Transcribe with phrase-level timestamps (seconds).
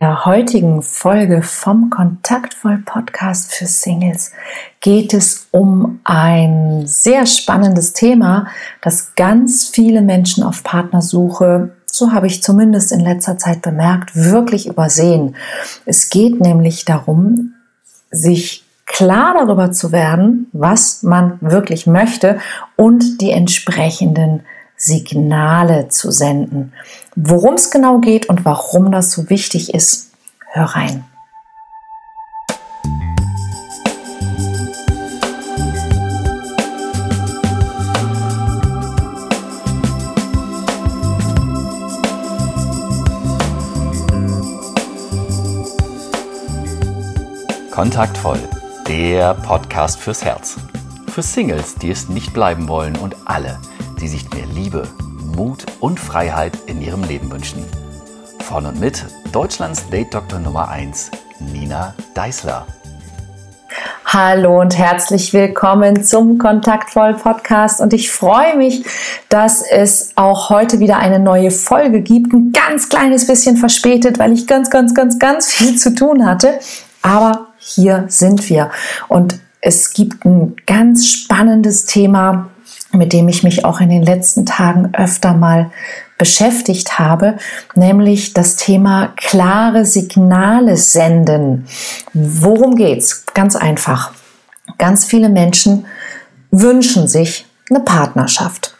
[0.00, 4.30] der heutigen Folge vom Kontaktvoll Podcast für Singles
[4.80, 8.46] geht es um ein sehr spannendes Thema,
[8.80, 14.68] das ganz viele Menschen auf Partnersuche, so habe ich zumindest in letzter Zeit bemerkt, wirklich
[14.68, 15.34] übersehen.
[15.84, 17.54] Es geht nämlich darum,
[18.12, 22.38] sich klar darüber zu werden, was man wirklich möchte
[22.76, 24.44] und die entsprechenden
[24.78, 26.72] Signale zu senden.
[27.16, 30.12] Worum es genau geht und warum das so wichtig ist,
[30.52, 31.04] hör rein.
[47.72, 48.40] Kontaktvoll,
[48.88, 50.56] der Podcast fürs Herz.
[51.12, 53.58] Für Singles, die es nicht bleiben wollen und alle,
[53.98, 54.88] die sich mehr Liebe,
[55.36, 57.64] Mut und Freiheit in ihrem Leben wünschen.
[58.40, 62.66] Von und mit Deutschlands Date-Doktor Nummer 1, Nina Deißler.
[64.06, 68.84] Hallo und herzlich willkommen zum Kontaktvoll Podcast und ich freue mich,
[69.28, 72.32] dass es auch heute wieder eine neue Folge gibt.
[72.32, 76.58] Ein ganz kleines bisschen verspätet, weil ich ganz, ganz, ganz, ganz viel zu tun hatte.
[77.02, 78.70] Aber hier sind wir
[79.08, 82.48] und es gibt ein ganz spannendes Thema,
[82.92, 85.70] mit dem ich mich auch in den letzten Tagen öfter mal
[86.16, 87.36] beschäftigt habe,
[87.74, 91.66] nämlich das Thema klare Signale senden.
[92.12, 93.24] Worum geht's?
[93.34, 94.12] Ganz einfach.
[94.78, 95.86] Ganz viele Menschen
[96.50, 98.74] wünschen sich eine Partnerschaft.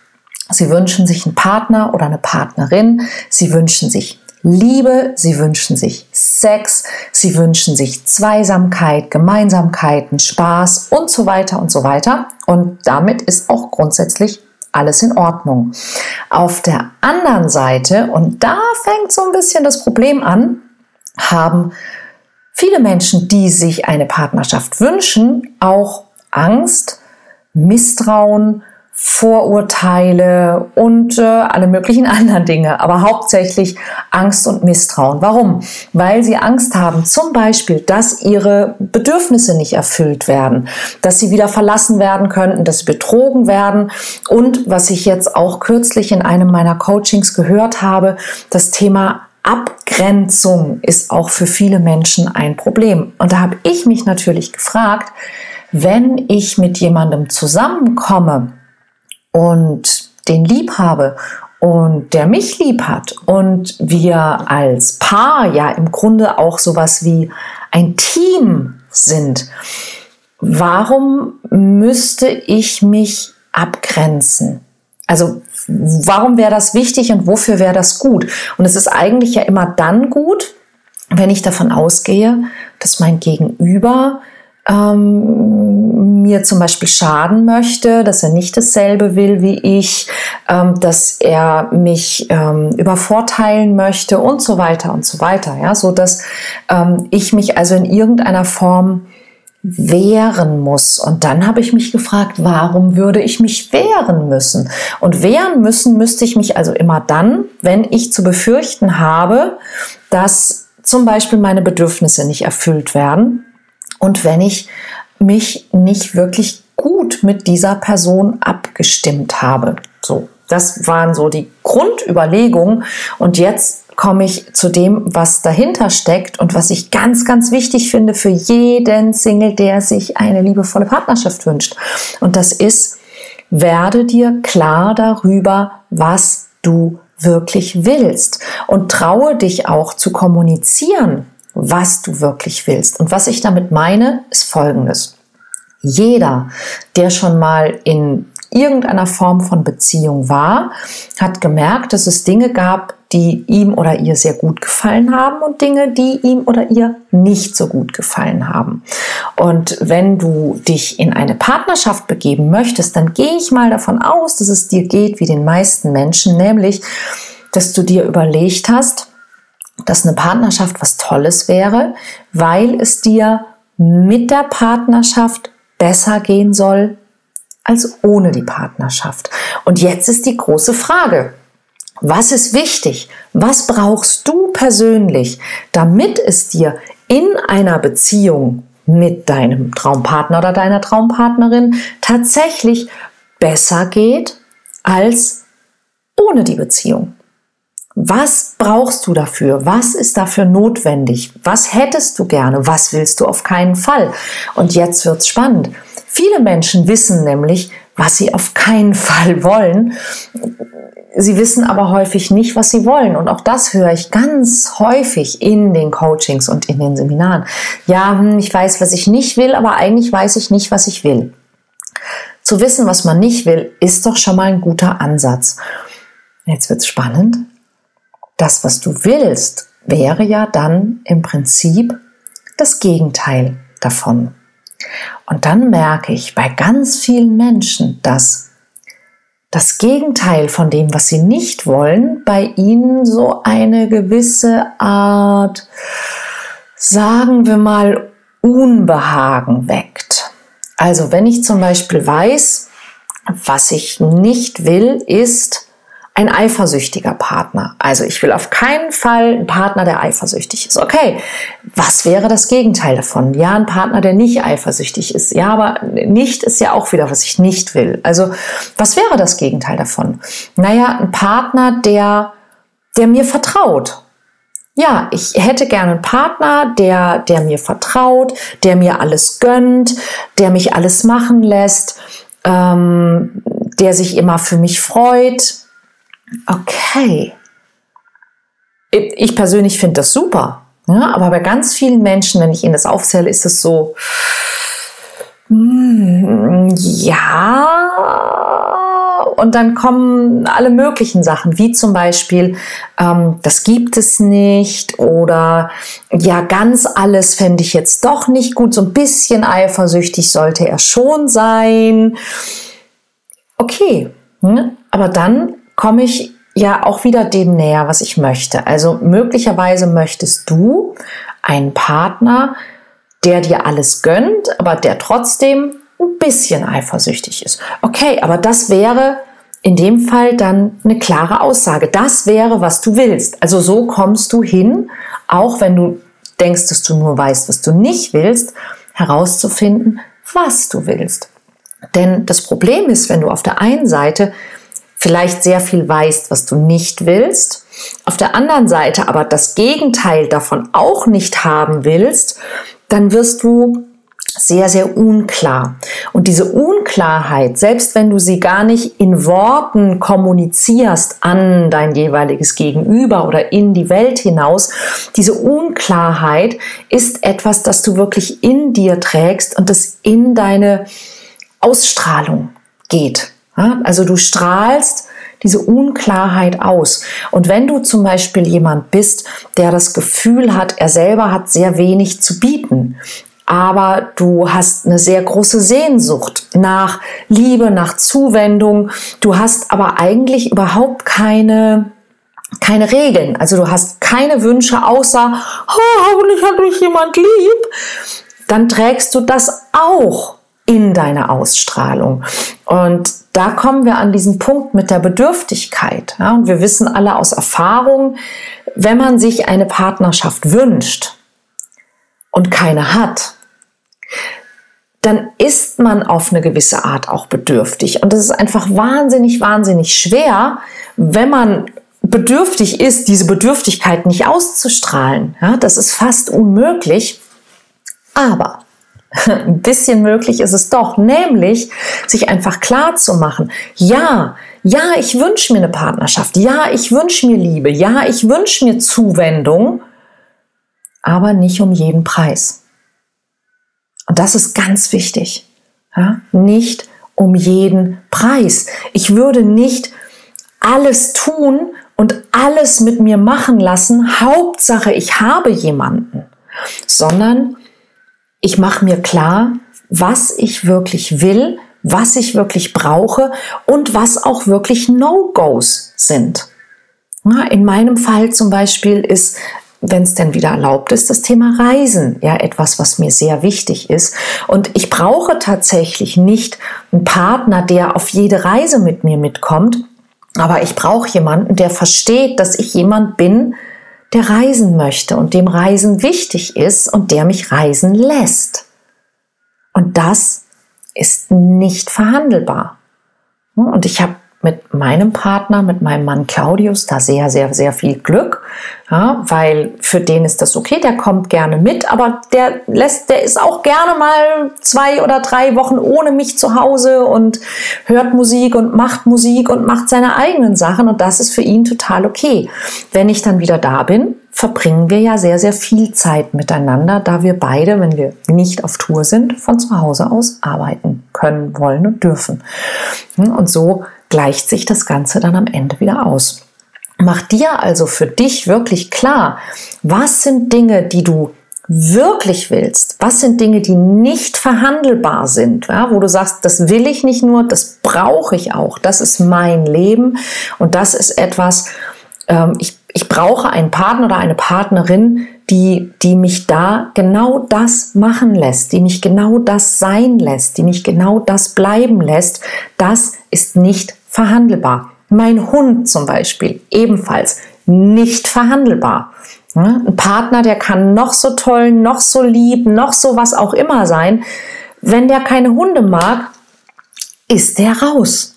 [0.50, 3.02] Sie wünschen sich einen Partner oder eine Partnerin.
[3.28, 11.10] Sie wünschen sich Liebe, sie wünschen sich Sex, sie wünschen sich Zweisamkeit, Gemeinsamkeiten, Spaß und
[11.10, 12.28] so weiter und so weiter.
[12.46, 14.40] Und damit ist auch grundsätzlich
[14.72, 15.72] alles in Ordnung.
[16.30, 20.62] Auf der anderen Seite, und da fängt so ein bisschen das Problem an,
[21.18, 21.72] haben
[22.52, 27.00] viele Menschen, die sich eine Partnerschaft wünschen, auch Angst,
[27.54, 28.62] Misstrauen,
[29.00, 33.76] Vorurteile und äh, alle möglichen anderen Dinge, aber hauptsächlich
[34.10, 35.22] Angst und Misstrauen.
[35.22, 35.60] Warum?
[35.92, 40.66] Weil sie Angst haben, zum Beispiel, dass ihre Bedürfnisse nicht erfüllt werden,
[41.00, 43.92] dass sie wieder verlassen werden könnten, dass sie betrogen werden
[44.30, 48.16] und was ich jetzt auch kürzlich in einem meiner Coachings gehört habe,
[48.50, 53.12] das Thema Abgrenzung ist auch für viele Menschen ein Problem.
[53.18, 55.12] Und da habe ich mich natürlich gefragt,
[55.70, 58.57] wenn ich mit jemandem zusammenkomme,
[59.32, 61.16] und den lieb habe
[61.60, 67.30] und der mich lieb hat und wir als Paar ja im Grunde auch sowas wie
[67.70, 69.48] ein Team sind,
[70.40, 74.60] warum müsste ich mich abgrenzen?
[75.06, 78.26] Also warum wäre das wichtig und wofür wäre das gut?
[78.56, 80.54] Und es ist eigentlich ja immer dann gut,
[81.10, 82.44] wenn ich davon ausgehe,
[82.78, 84.20] dass mein Gegenüber
[84.68, 90.08] ähm, mir zum Beispiel schaden möchte, dass er nicht dasselbe will wie ich,
[90.48, 95.56] ähm, dass er mich ähm, übervorteilen möchte und so weiter und so weiter.
[95.60, 96.22] Ja, so dass
[96.70, 99.06] ähm, ich mich also in irgendeiner Form
[99.62, 100.98] wehren muss.
[100.98, 104.70] Und dann habe ich mich gefragt, warum würde ich mich wehren müssen?
[105.00, 109.58] Und wehren müssen müsste ich mich also immer dann, wenn ich zu befürchten habe,
[110.10, 113.44] dass zum Beispiel meine Bedürfnisse nicht erfüllt werden
[113.98, 114.68] und wenn ich
[115.18, 119.76] mich nicht wirklich gut mit dieser Person abgestimmt habe.
[120.00, 122.84] So, das waren so die Grundüberlegungen.
[123.18, 127.90] Und jetzt komme ich zu dem, was dahinter steckt und was ich ganz, ganz wichtig
[127.90, 131.76] finde für jeden Single, der sich eine liebevolle Partnerschaft wünscht.
[132.20, 132.98] Und das ist,
[133.50, 141.26] werde dir klar darüber, was du wirklich willst und traue dich auch zu kommunizieren,
[141.58, 143.00] was du wirklich willst.
[143.00, 145.16] Und was ich damit meine, ist Folgendes.
[145.82, 146.48] Jeder,
[146.96, 150.72] der schon mal in irgendeiner Form von Beziehung war,
[151.20, 155.60] hat gemerkt, dass es Dinge gab, die ihm oder ihr sehr gut gefallen haben und
[155.60, 158.82] Dinge, die ihm oder ihr nicht so gut gefallen haben.
[159.36, 164.36] Und wenn du dich in eine Partnerschaft begeben möchtest, dann gehe ich mal davon aus,
[164.36, 166.82] dass es dir geht wie den meisten Menschen, nämlich,
[167.52, 169.07] dass du dir überlegt hast,
[169.84, 171.94] dass eine Partnerschaft was Tolles wäre,
[172.32, 173.46] weil es dir
[173.76, 176.98] mit der Partnerschaft besser gehen soll
[177.64, 179.30] als ohne die Partnerschaft.
[179.64, 181.34] Und jetzt ist die große Frage.
[182.00, 183.08] Was ist wichtig?
[183.32, 185.38] Was brauchst du persönlich,
[185.72, 186.78] damit es dir
[187.08, 192.88] in einer Beziehung mit deinem Traumpartner oder deiner Traumpartnerin tatsächlich
[193.38, 194.38] besser geht
[194.82, 195.44] als
[196.16, 197.14] ohne die Beziehung?
[198.00, 199.66] Was brauchst du dafür?
[199.66, 201.32] Was ist dafür notwendig?
[201.42, 202.64] Was hättest du gerne?
[202.64, 204.12] Was willst du auf keinen Fall?
[204.54, 205.70] Und jetzt wird's spannend.
[206.06, 209.94] Viele Menschen wissen nämlich, was sie auf keinen Fall wollen.
[211.16, 213.16] Sie wissen aber häufig nicht, was sie wollen.
[213.16, 217.46] Und auch das höre ich ganz häufig in den Coachings und in den Seminaren.
[217.88, 221.02] Ja, hm, ich weiß, was ich nicht will, aber eigentlich weiß ich nicht, was ich
[221.02, 221.34] will.
[222.44, 225.56] Zu wissen, was man nicht will, ist doch schon mal ein guter Ansatz.
[226.46, 227.38] Jetzt wird's spannend.
[228.38, 231.94] Das, was du willst, wäre ja dann im Prinzip
[232.56, 234.34] das Gegenteil davon.
[235.26, 238.48] Und dann merke ich bei ganz vielen Menschen, dass
[239.50, 245.68] das Gegenteil von dem, was sie nicht wollen, bei ihnen so eine gewisse Art,
[246.76, 250.30] sagen wir mal, Unbehagen weckt.
[250.76, 252.68] Also wenn ich zum Beispiel weiß,
[253.44, 255.67] was ich nicht will, ist,
[256.18, 257.76] ein eifersüchtiger Partner.
[257.78, 260.76] Also ich will auf keinen Fall einen Partner, der eifersüchtig ist.
[260.76, 261.18] Okay,
[261.76, 263.34] was wäre das Gegenteil davon?
[263.34, 265.32] Ja, ein Partner, der nicht eifersüchtig ist.
[265.32, 268.00] Ja, aber nicht ist ja auch wieder, was ich nicht will.
[268.02, 268.32] Also
[268.76, 270.18] was wäre das Gegenteil davon?
[270.56, 272.32] Naja, ein Partner, der,
[272.96, 274.02] der mir vertraut.
[274.74, 279.94] Ja, ich hätte gerne einen Partner, der, der mir vertraut, der mir alles gönnt,
[280.38, 282.00] der mich alles machen lässt,
[282.42, 283.40] ähm,
[283.78, 285.67] der sich immer für mich freut,
[286.46, 287.32] Okay.
[288.90, 290.62] Ich persönlich finde das super.
[290.86, 293.94] Ja, aber bei ganz vielen Menschen, wenn ich ihnen das aufzähle, ist es so,
[295.48, 297.88] mm, ja,
[299.36, 302.56] und dann kommen alle möglichen Sachen, wie zum Beispiel,
[302.98, 305.70] ähm, das gibt es nicht oder
[306.12, 310.78] ja, ganz alles fände ich jetzt doch nicht gut, so ein bisschen eifersüchtig sollte er
[310.78, 312.16] schon sein.
[313.58, 314.10] Okay,
[314.40, 314.76] ne?
[314.90, 318.66] aber dann komme ich ja auch wieder dem näher, was ich möchte.
[318.66, 320.96] Also möglicherweise möchtest du
[321.40, 322.56] einen Partner,
[323.24, 327.60] der dir alles gönnt, aber der trotzdem ein bisschen eifersüchtig ist.
[327.80, 329.18] Okay, aber das wäre
[329.62, 331.86] in dem Fall dann eine klare Aussage.
[331.86, 333.40] Das wäre, was du willst.
[333.40, 334.90] Also so kommst du hin,
[335.28, 336.00] auch wenn du
[336.40, 338.52] denkst, dass du nur weißt, was du nicht willst,
[338.94, 340.00] herauszufinden,
[340.32, 341.28] was du willst.
[341.94, 344.32] Denn das Problem ist, wenn du auf der einen Seite
[344.98, 347.64] vielleicht sehr viel weißt, was du nicht willst,
[348.04, 352.38] auf der anderen Seite aber das Gegenteil davon auch nicht haben willst,
[352.88, 353.84] dann wirst du
[354.26, 355.76] sehr, sehr unklar.
[356.12, 362.54] Und diese Unklarheit, selbst wenn du sie gar nicht in Worten kommunizierst an dein jeweiliges
[362.54, 364.70] Gegenüber oder in die Welt hinaus,
[365.16, 370.86] diese Unklarheit ist etwas, das du wirklich in dir trägst und das in deine
[371.60, 372.50] Ausstrahlung
[372.88, 373.32] geht.
[373.58, 375.08] Ja, also du strahlst
[375.42, 377.02] diese Unklarheit aus.
[377.32, 381.76] Und wenn du zum Beispiel jemand bist, der das Gefühl hat, er selber hat sehr
[381.76, 382.96] wenig zu bieten,
[383.46, 390.52] aber du hast eine sehr große Sehnsucht nach Liebe, nach Zuwendung, du hast aber eigentlich
[390.52, 391.92] überhaupt keine
[392.60, 393.36] keine Regeln.
[393.36, 395.34] Also du hast keine Wünsche außer,
[395.68, 397.26] oh, hoffentlich hat mich jemand lieb.
[398.46, 400.37] Dann trägst du das auch
[400.68, 402.24] in deine Ausstrahlung.
[402.66, 406.14] Und da kommen wir an diesen Punkt mit der Bedürftigkeit.
[406.18, 408.16] Ja, und wir wissen alle aus Erfahrung,
[408.74, 411.16] wenn man sich eine Partnerschaft wünscht
[412.32, 413.34] und keine hat,
[415.00, 418.02] dann ist man auf eine gewisse Art auch bedürftig.
[418.02, 420.58] Und es ist einfach wahnsinnig, wahnsinnig schwer,
[420.96, 421.70] wenn man
[422.02, 425.34] bedürftig ist, diese Bedürftigkeit nicht auszustrahlen.
[425.40, 427.20] Ja, das ist fast unmöglich.
[428.12, 428.66] Aber
[429.26, 431.70] ein bisschen möglich ist es doch, nämlich
[432.06, 437.26] sich einfach klar zu machen, ja, ja, ich wünsche mir eine Partnerschaft, ja, ich wünsche
[437.26, 439.82] mir Liebe, ja, ich wünsche mir Zuwendung,
[441.02, 442.64] aber nicht um jeden Preis.
[444.06, 445.46] Und das ist ganz wichtig.
[445.94, 446.20] Ja?
[446.32, 448.66] Nicht um jeden Preis.
[448.92, 449.92] Ich würde nicht
[450.60, 456.24] alles tun und alles mit mir machen lassen, Hauptsache ich habe jemanden,
[456.86, 457.56] sondern
[458.40, 459.52] ich mache mir klar,
[459.90, 463.32] was ich wirklich will, was ich wirklich brauche
[463.66, 466.48] und was auch wirklich No-Gos sind.
[467.50, 469.36] In meinem Fall zum Beispiel ist,
[469.80, 473.90] wenn es denn wieder erlaubt ist, das Thema Reisen ja etwas, was mir sehr wichtig
[473.90, 474.14] ist.
[474.46, 476.58] Und ich brauche tatsächlich nicht
[476.90, 479.78] einen Partner, der auf jede Reise mit mir mitkommt,
[480.36, 483.54] aber ich brauche jemanden, der versteht, dass ich jemand bin,
[484.12, 488.66] der reisen möchte und dem Reisen wichtig ist und der mich reisen lässt.
[489.74, 490.44] Und das
[490.94, 492.78] ist nicht verhandelbar.
[493.54, 497.98] Und ich habe mit meinem Partner, mit meinem Mann Claudius, da sehr, sehr, sehr viel
[497.98, 498.42] Glück,
[498.88, 503.24] ja, weil für den ist das okay, der kommt gerne mit, aber der lässt, der
[503.24, 507.40] ist auch gerne mal zwei oder drei Wochen ohne mich zu Hause und
[507.86, 511.64] hört Musik und macht Musik und macht seine eigenen Sachen und das ist für ihn
[511.64, 512.48] total okay.
[512.92, 517.24] Wenn ich dann wieder da bin, verbringen wir ja sehr, sehr viel Zeit miteinander, da
[517.24, 521.84] wir beide, wenn wir nicht auf Tour sind, von zu Hause aus arbeiten können, wollen
[521.88, 522.44] und dürfen.
[523.16, 526.42] Und so gleicht sich das Ganze dann am Ende wieder aus.
[526.98, 529.38] Mach dir also für dich wirklich klar,
[529.82, 531.30] was sind Dinge, die du
[531.68, 536.86] wirklich willst, was sind Dinge, die nicht verhandelbar sind, ja, wo du sagst, das will
[536.86, 540.18] ich nicht nur, das brauche ich auch, das ist mein Leben.
[540.58, 541.66] Und das ist etwas,
[542.26, 547.94] ähm, ich, ich brauche einen Partner oder eine Partnerin, die, die mich da genau das
[547.94, 552.40] machen lässt, die mich genau das sein lässt, die mich genau das bleiben lässt,
[552.78, 554.90] das ist nicht verhandelbar.
[555.08, 559.12] Mein Hund zum Beispiel ebenfalls nicht verhandelbar.
[559.54, 563.86] Ein Partner, der kann noch so toll, noch so lieb, noch so was auch immer
[563.86, 564.24] sein.
[564.80, 566.30] Wenn der keine Hunde mag,
[567.26, 568.36] ist der raus.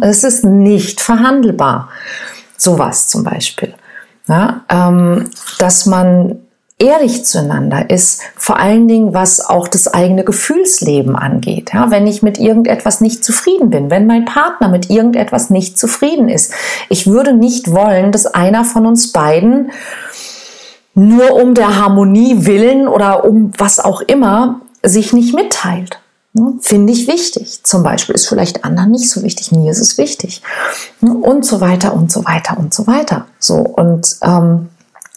[0.00, 1.88] Es ist nicht verhandelbar.
[2.56, 3.74] Sowas zum Beispiel.
[4.28, 6.45] Ähm, dass man
[6.78, 11.70] ehrlich zueinander ist, vor allen Dingen was auch das eigene Gefühlsleben angeht.
[11.72, 16.28] Ja, wenn ich mit irgendetwas nicht zufrieden bin, wenn mein Partner mit irgendetwas nicht zufrieden
[16.28, 16.52] ist.
[16.90, 19.72] Ich würde nicht wollen, dass einer von uns beiden
[20.94, 26.00] nur um der Harmonie willen oder um was auch immer sich nicht mitteilt.
[26.36, 27.64] Hm, finde ich wichtig.
[27.64, 29.50] Zum Beispiel ist vielleicht anderen nicht so wichtig.
[29.52, 30.42] Mir ist es wichtig.
[31.00, 33.26] Hm, und so weiter und so weiter und so weiter.
[33.38, 34.68] So und ähm,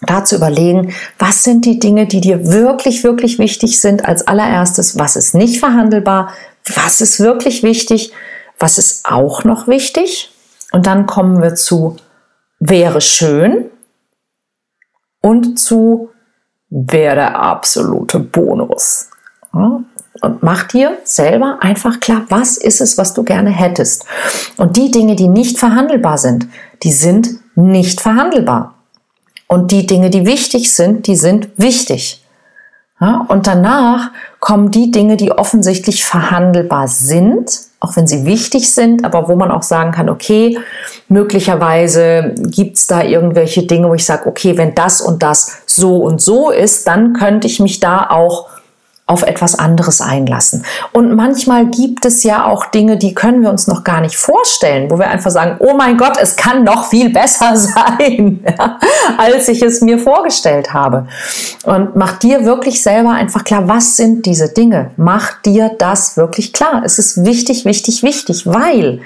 [0.01, 4.97] da zu überlegen, was sind die Dinge, die dir wirklich, wirklich wichtig sind als allererstes,
[4.97, 6.33] was ist nicht verhandelbar,
[6.73, 8.13] was ist wirklich wichtig,
[8.59, 10.31] was ist auch noch wichtig.
[10.71, 11.97] Und dann kommen wir zu
[12.59, 13.69] wäre schön
[15.21, 16.09] und zu
[16.69, 19.09] wäre der absolute Bonus.
[19.51, 24.05] Und mach dir selber einfach klar, was ist es, was du gerne hättest.
[24.57, 26.47] Und die Dinge, die nicht verhandelbar sind,
[26.83, 28.78] die sind nicht verhandelbar.
[29.51, 32.23] Und die Dinge, die wichtig sind, die sind wichtig.
[33.01, 39.03] Ja, und danach kommen die Dinge, die offensichtlich verhandelbar sind, auch wenn sie wichtig sind,
[39.03, 40.59] aber wo man auch sagen kann, okay,
[41.07, 46.21] möglicherweise gibt's da irgendwelche Dinge, wo ich sage, okay, wenn das und das so und
[46.21, 48.49] so ist, dann könnte ich mich da auch
[49.09, 50.63] auf etwas anderes einlassen.
[50.93, 54.91] Und manchmal gibt es ja auch Dinge, die können wir uns noch gar nicht vorstellen,
[54.91, 58.45] wo wir einfach sagen, oh mein Gott, es kann noch viel besser sein,
[59.17, 61.07] als ich es mir vorgestellt habe.
[61.63, 64.91] Und mach dir wirklich selber einfach klar, was sind diese Dinge?
[64.95, 66.83] Mach dir das wirklich klar.
[66.85, 69.01] Es ist wichtig, wichtig, wichtig, weil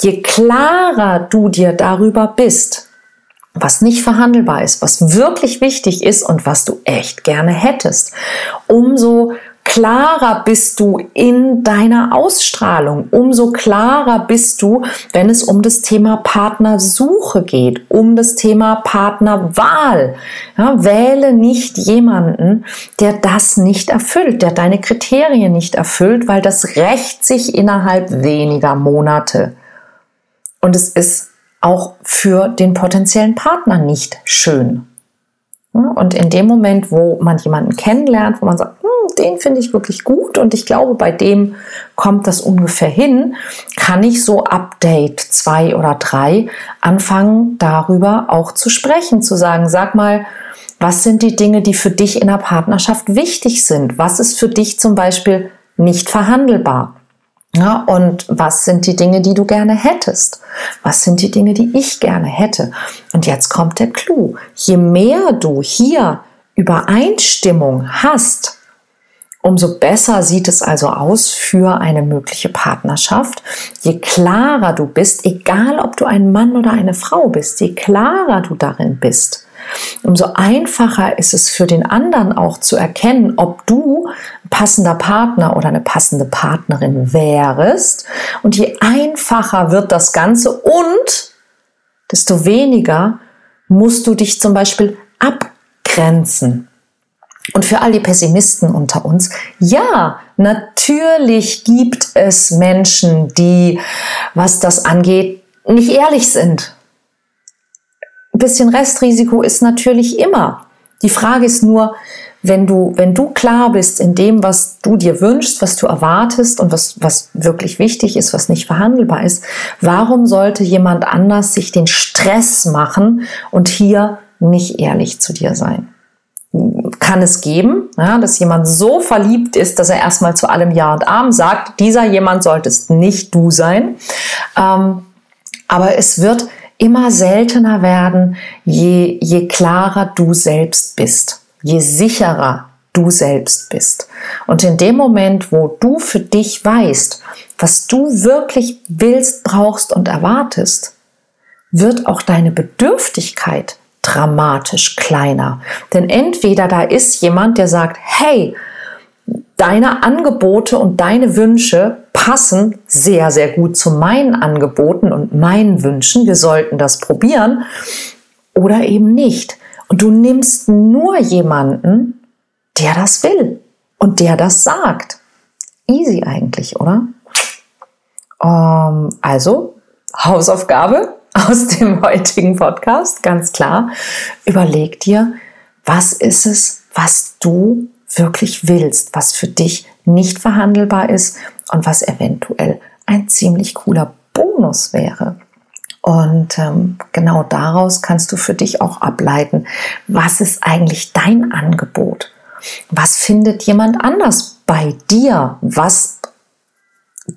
[0.00, 2.87] je klarer du dir darüber bist,
[3.60, 8.12] was nicht verhandelbar ist, was wirklich wichtig ist und was du echt gerne hättest,
[8.66, 9.32] umso
[9.68, 16.16] klarer bist du in deiner Ausstrahlung, umso klarer bist du, wenn es um das Thema
[16.16, 20.14] Partnersuche geht, um das Thema Partnerwahl.
[20.56, 22.64] Ja, wähle nicht jemanden,
[22.98, 28.74] der das nicht erfüllt, der deine Kriterien nicht erfüllt, weil das rächt sich innerhalb weniger
[28.74, 29.52] Monate.
[30.62, 31.28] Und es ist
[31.60, 34.86] auch für den potenziellen Partner nicht schön.
[35.72, 39.72] Und in dem Moment, wo man jemanden kennenlernt, wo man sagt, hm, den finde ich
[39.72, 41.56] wirklich gut und ich glaube, bei dem
[41.94, 43.36] kommt das ungefähr hin,
[43.76, 46.48] kann ich so Update zwei oder drei
[46.80, 50.26] anfangen, darüber auch zu sprechen, zu sagen, sag mal,
[50.80, 53.98] was sind die Dinge, die für dich in der Partnerschaft wichtig sind?
[53.98, 56.97] Was ist für dich zum Beispiel nicht verhandelbar?
[57.56, 60.40] Ja, und was sind die Dinge, die du gerne hättest?
[60.82, 62.72] Was sind die Dinge, die ich gerne hätte?
[63.12, 64.36] Und jetzt kommt der Clou.
[64.54, 66.20] Je mehr du hier
[66.54, 68.58] Übereinstimmung hast,
[69.40, 73.42] umso besser sieht es also aus für eine mögliche Partnerschaft.
[73.80, 78.42] Je klarer du bist, egal ob du ein Mann oder eine Frau bist, je klarer
[78.42, 79.47] du darin bist,
[80.02, 85.56] umso einfacher ist es für den anderen auch zu erkennen, ob du ein passender Partner
[85.56, 88.06] oder eine passende Partnerin wärst.
[88.42, 91.32] Und je einfacher wird das Ganze und
[92.10, 93.18] desto weniger
[93.68, 96.68] musst du dich zum Beispiel abgrenzen.
[97.54, 103.80] Und für all die Pessimisten unter uns, ja, natürlich gibt es Menschen, die,
[104.34, 106.74] was das angeht, nicht ehrlich sind
[108.38, 110.66] ein bisschen Restrisiko ist natürlich immer.
[111.02, 111.96] Die Frage ist nur,
[112.42, 116.60] wenn du, wenn du klar bist in dem, was du dir wünschst, was du erwartest
[116.60, 119.42] und was, was wirklich wichtig ist, was nicht verhandelbar ist,
[119.80, 125.88] warum sollte jemand anders sich den Stress machen und hier nicht ehrlich zu dir sein?
[127.00, 130.92] Kann es geben, ja, dass jemand so verliebt ist, dass er erstmal zu allem Ja
[130.92, 133.96] und Arm sagt, dieser jemand solltest nicht du sein.
[134.56, 135.02] Ähm,
[135.66, 143.10] aber es wird immer seltener werden, je, je klarer du selbst bist je sicherer du
[143.10, 144.08] selbst bist.
[144.46, 147.22] Und in dem Moment, wo du für dich weißt,
[147.58, 150.94] was du wirklich willst, brauchst und erwartest,
[151.70, 155.60] wird auch deine Bedürftigkeit dramatisch kleiner.
[155.92, 158.56] Denn entweder da ist jemand, der sagt, hey,
[159.56, 166.26] deine Angebote und deine Wünsche passen sehr, sehr gut zu meinen Angeboten und meinen Wünschen.
[166.26, 167.64] Wir sollten das probieren.
[168.54, 169.56] Oder eben nicht.
[169.88, 172.20] Und du nimmst nur jemanden,
[172.78, 173.60] der das will
[173.98, 175.20] und der das sagt.
[175.86, 177.04] Easy eigentlich, oder?
[178.42, 179.76] Ähm, also,
[180.16, 183.90] Hausaufgabe aus dem heutigen Podcast, ganz klar.
[184.44, 185.34] Überleg dir,
[185.84, 191.36] was ist es, was du wirklich willst, was für dich nicht verhandelbar ist
[191.70, 195.36] und was eventuell ein ziemlich cooler Bonus wäre.
[196.00, 199.66] Und ähm, genau daraus kannst du für dich auch ableiten,
[200.06, 202.32] was ist eigentlich dein Angebot?
[202.90, 205.58] Was findet jemand anders bei dir?
[205.60, 206.20] Was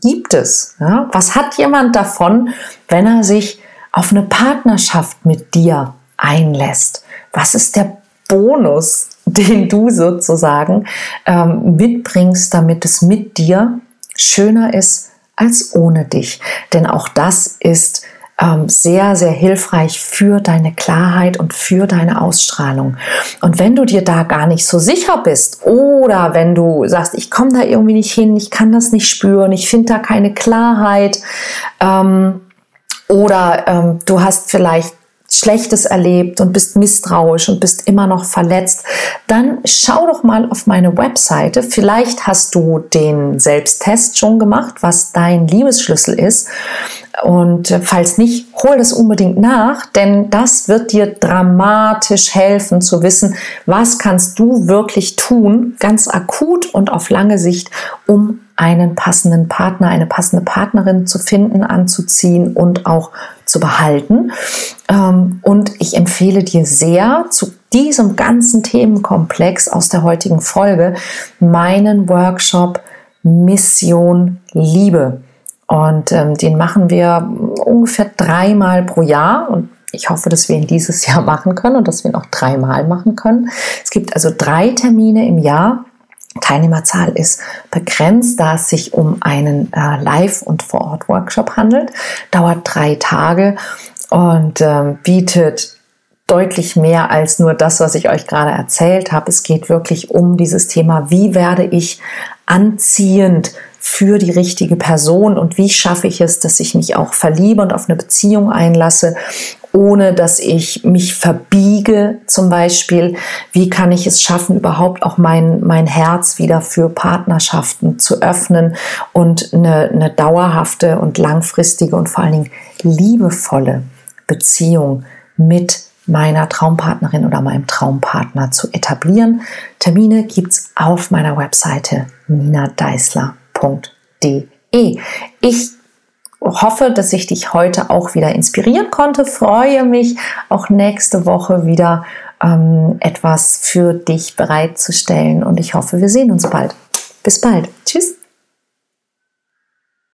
[0.02, 0.76] gibt es?
[0.80, 1.10] Ja?
[1.12, 2.54] Was hat jemand davon,
[2.88, 3.60] wenn er sich
[3.92, 7.04] auf eine Partnerschaft mit dir einlässt?
[7.34, 7.98] Was ist der
[8.28, 10.86] Bonus, den du sozusagen
[11.26, 13.80] ähm, mitbringst, damit es mit dir
[14.16, 16.40] schöner ist als ohne dich?
[16.74, 18.06] Denn auch das ist
[18.42, 22.98] ähm, sehr, sehr hilfreich für deine Klarheit und für deine Ausstrahlung.
[23.42, 27.30] Und wenn du dir da gar nicht so sicher bist oder wenn du sagst, ich
[27.30, 31.22] komme da irgendwie nicht hin, ich kann das nicht spüren, ich finde da keine Klarheit
[31.80, 32.42] ähm,
[33.08, 34.96] oder ähm, du hast vielleicht
[35.34, 38.84] Schlechtes erlebt und bist misstrauisch und bist immer noch verletzt,
[39.28, 41.64] dann schau doch mal auf meine Webseite.
[41.64, 46.50] Vielleicht hast du den Selbsttest schon gemacht, was dein Liebesschlüssel ist.
[47.24, 53.36] Und falls nicht, hol das unbedingt nach, denn das wird dir dramatisch helfen zu wissen,
[53.66, 57.70] was kannst du wirklich tun, ganz akut und auf lange Sicht,
[58.06, 63.10] um einen passenden Partner, eine passende Partnerin zu finden, anzuziehen und auch
[63.44, 64.32] zu behalten.
[64.88, 70.94] Ähm, und ich empfehle dir sehr zu diesem ganzen Themenkomplex aus der heutigen Folge
[71.40, 72.82] meinen Workshop
[73.24, 75.22] Mission Liebe.
[75.66, 77.28] Und ähm, den machen wir
[77.66, 79.50] ungefähr dreimal pro Jahr.
[79.50, 82.28] Und ich hoffe, dass wir ihn dieses Jahr machen können und dass wir ihn auch
[82.28, 83.50] dreimal machen können.
[83.84, 85.86] Es gibt also drei Termine im Jahr.
[86.40, 87.42] Teilnehmerzahl ist
[87.72, 91.92] begrenzt, da es sich um einen äh, Live- und Vor-Ort-Workshop handelt.
[92.32, 93.58] Dauert drei Tage
[94.10, 95.78] und ähm, bietet
[96.28, 99.30] deutlich mehr als nur das, was ich euch gerade erzählt habe.
[99.30, 102.00] Es geht wirklich um dieses Thema, wie werde ich
[102.52, 107.62] anziehend für die richtige Person und wie schaffe ich es, dass ich mich auch verliebe
[107.62, 109.16] und auf eine Beziehung einlasse,
[109.72, 113.16] ohne dass ich mich verbiege zum Beispiel.
[113.54, 118.76] Wie kann ich es schaffen, überhaupt auch mein, mein Herz wieder für Partnerschaften zu öffnen
[119.14, 122.52] und eine, eine dauerhafte und langfristige und vor allen Dingen
[122.84, 123.84] liebevolle
[124.28, 125.06] Beziehung
[125.38, 129.42] mit meiner Traumpartnerin oder meinem Traumpartner zu etablieren.
[129.80, 135.00] Termine gibt's auf meiner Webseite ninadeisler.de.
[135.42, 135.72] Ich
[136.42, 139.26] hoffe, dass ich dich heute auch wieder inspirieren konnte.
[139.26, 140.18] Freue mich
[140.50, 142.06] auch nächste Woche wieder
[142.44, 146.76] ähm, etwas für dich bereitzustellen und ich hoffe, wir sehen uns bald.
[147.24, 147.70] Bis bald.
[147.86, 148.21] Tschüss.